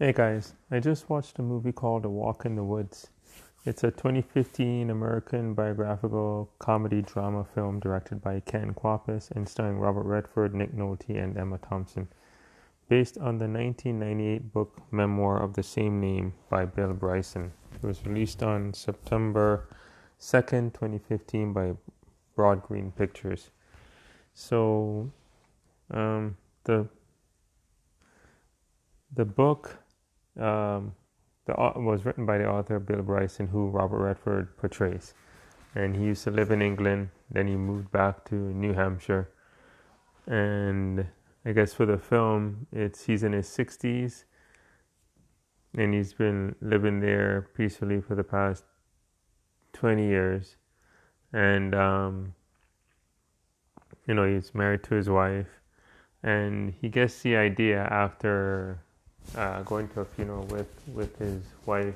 [0.00, 3.08] Hey guys, I just watched a movie called A Walk in the Woods.
[3.66, 10.04] It's a 2015 American biographical comedy drama film directed by Ken Kwapis and starring Robert
[10.04, 12.06] Redford, Nick Nolte, and Emma Thompson.
[12.88, 17.50] Based on the 1998 book memoir of the same name by Bill Bryson.
[17.74, 19.68] It was released on September
[20.20, 21.72] 2nd, 2015 by
[22.36, 23.50] Broad Green Pictures.
[24.32, 25.10] So,
[25.90, 26.86] um, the
[29.12, 29.78] the book
[30.38, 30.92] um,
[31.46, 35.14] the, was written by the author Bill Bryson, who Robert Redford portrays.
[35.74, 39.30] And he used to live in England, then he moved back to New Hampshire.
[40.26, 41.06] And
[41.44, 44.24] I guess for the film, it's he's in his 60s
[45.76, 48.64] and he's been living there peacefully for the past
[49.74, 50.56] 20 years.
[51.32, 52.34] And, um,
[54.06, 55.48] you know, he's married to his wife.
[56.22, 58.82] And he gets the idea after
[59.36, 61.94] uh, going to a funeral with, with his wife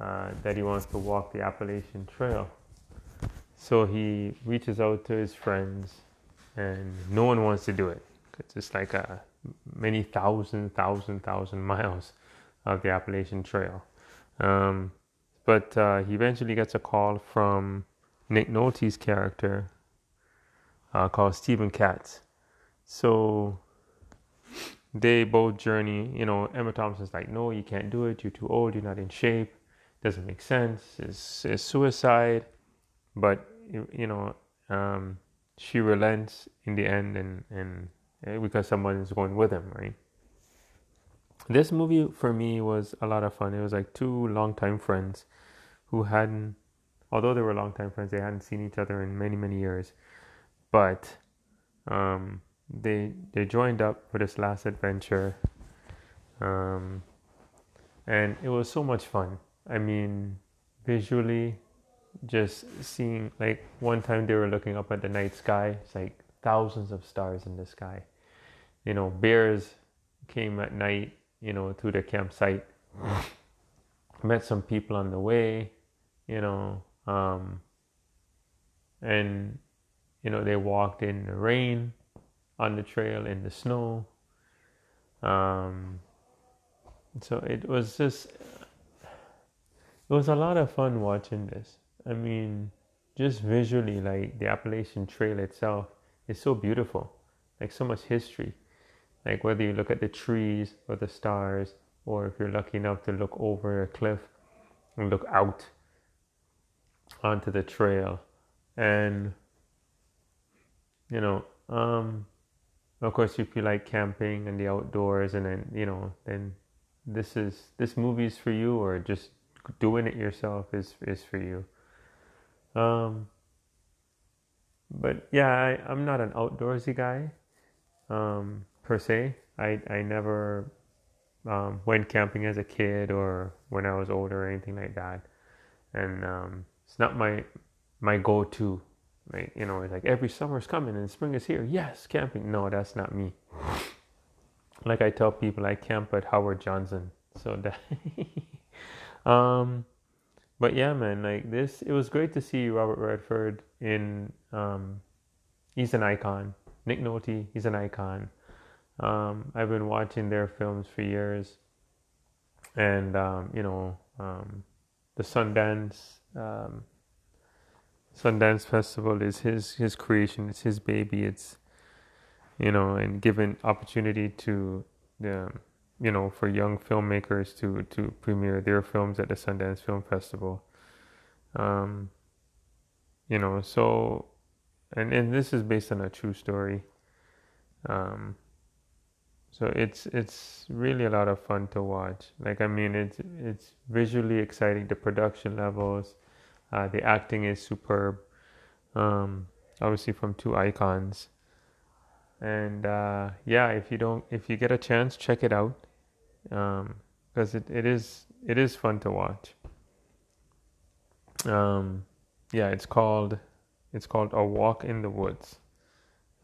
[0.00, 2.48] uh, that he wants to walk the Appalachian Trail.
[3.56, 5.94] So he reaches out to his friends,
[6.56, 8.04] and no one wants to do it.
[8.54, 9.20] It's like a
[9.74, 12.12] many thousand, thousand, thousand miles
[12.64, 13.82] of the Appalachian Trail.
[14.40, 14.92] Um,
[15.44, 17.84] but uh, he eventually gets a call from
[18.28, 19.70] Nick Nolte's character
[20.92, 22.20] uh, called Stephen Katz.
[22.84, 23.58] So
[24.94, 26.10] they both journey.
[26.14, 28.22] You know, Emma Thompson's like, no, you can't do it.
[28.22, 28.74] You're too old.
[28.74, 29.52] You're not in shape.
[30.02, 30.82] Doesn't make sense.
[30.98, 32.44] It's, it's suicide.
[33.14, 33.46] But
[33.92, 34.36] you know,
[34.68, 35.18] um,
[35.58, 37.88] she relents in the end, and and
[38.26, 39.94] eh, because someone is going with him, right?
[41.48, 43.54] This movie for me was a lot of fun.
[43.54, 45.24] It was like two longtime friends
[45.86, 46.56] who hadn't,
[47.10, 49.92] although they were longtime friends, they hadn't seen each other in many many years,
[50.70, 51.16] but
[51.88, 55.36] um, they they joined up for this last adventure
[56.40, 57.02] um,
[58.06, 59.38] and it was so much fun.
[59.68, 60.38] I mean
[60.84, 61.56] visually
[62.26, 66.18] just seeing like one time they were looking up at the night sky it's like
[66.42, 68.02] thousands of stars in the sky.
[68.84, 69.74] You know bears
[70.28, 72.64] came at night you know to the campsite
[74.22, 75.70] met some people on the way
[76.26, 77.60] you know um,
[79.02, 79.58] and
[80.22, 81.92] you know they walked in the rain
[82.58, 84.06] on the trail in the snow.
[85.22, 86.00] Um,
[87.20, 89.08] so it was just, it
[90.08, 91.78] was a lot of fun watching this.
[92.08, 92.70] I mean,
[93.16, 95.86] just visually, like the Appalachian Trail itself
[96.28, 97.12] is so beautiful,
[97.60, 98.52] like so much history.
[99.24, 101.74] Like whether you look at the trees or the stars,
[102.04, 104.20] or if you're lucky enough to look over a cliff
[104.96, 105.66] and look out
[107.24, 108.20] onto the trail,
[108.76, 109.32] and
[111.10, 112.26] you know, um,
[113.02, 116.54] of course, if you like camping and the outdoors, and then you know, then
[117.06, 119.30] this is this movie is for you, or just
[119.80, 121.64] doing it yourself is is for you.
[122.80, 123.28] Um,
[124.90, 127.32] but yeah, I, I'm not an outdoorsy guy
[128.08, 129.36] um, per se.
[129.58, 130.70] I I never
[131.46, 135.26] um, went camping as a kid or when I was older or anything like that,
[135.94, 137.44] and um, it's not my
[138.00, 138.80] my go-to
[139.32, 139.52] right?
[139.54, 141.64] You know, like every summer is coming and spring is here.
[141.64, 142.50] Yes, camping.
[142.50, 143.32] No, that's not me.
[144.84, 147.10] Like I tell people, I camp at Howard Johnson.
[147.42, 149.84] So that, um,
[150.58, 154.32] but yeah, man, like this, it was great to see Robert Redford in.
[154.52, 155.00] Um,
[155.74, 156.54] he's an icon.
[156.86, 158.30] Nick Nolte, he's an icon.
[159.00, 161.58] Um, I've been watching their films for years,
[162.76, 164.62] and um, you know, um,
[165.16, 166.84] the Sundance um,
[168.16, 170.48] Sundance Festival is his his creation.
[170.48, 171.24] It's his baby.
[171.24, 171.58] It's
[172.58, 174.84] you know, and given opportunity to
[175.20, 175.50] the
[176.00, 180.62] you know for young filmmakers to to premiere their films at the Sundance Film Festival.
[181.54, 182.10] Um,
[183.28, 184.26] you know, so
[184.94, 186.82] and and this is based on a true story.
[187.88, 188.36] Um,
[189.50, 192.26] so it's it's really a lot of fun to watch.
[192.38, 194.86] Like I mean, it's it's visually exciting.
[194.86, 196.14] The production levels
[196.72, 198.18] uh, the acting is superb.
[198.94, 199.48] Um,
[199.80, 201.28] obviously from two icons.
[202.40, 205.86] And uh, yeah, if you don't, if you get a chance, check it out
[206.42, 206.94] because um,
[207.54, 209.54] it, it is it is fun to watch.
[211.44, 212.04] Um,
[212.52, 213.38] yeah, it's called
[213.92, 215.56] it's called A Walk in the Woods.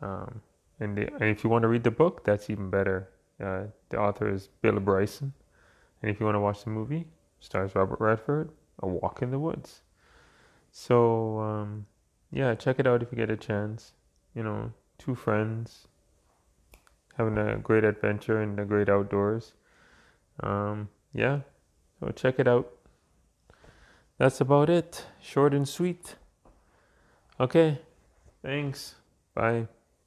[0.01, 0.41] Um,
[0.81, 3.09] and, the, and if you want to read the book, that's even better.
[3.41, 5.33] Uh, the author is Bill Bryson.
[6.01, 7.07] And if you want to watch the movie,
[7.39, 9.83] stars Robert Redford, A Walk in the Woods.
[10.73, 11.87] So um,
[12.33, 13.93] yeah, check it out if you get a chance.
[14.35, 15.87] You know, two friends
[17.17, 19.53] having a great adventure in the great outdoors.
[20.41, 21.41] Um, yeah,
[22.01, 22.73] so check it out.
[24.19, 25.07] That's about it.
[25.21, 26.17] Short and sweet.
[27.39, 27.81] Okay,
[28.43, 28.95] thanks.
[29.35, 29.69] Bye.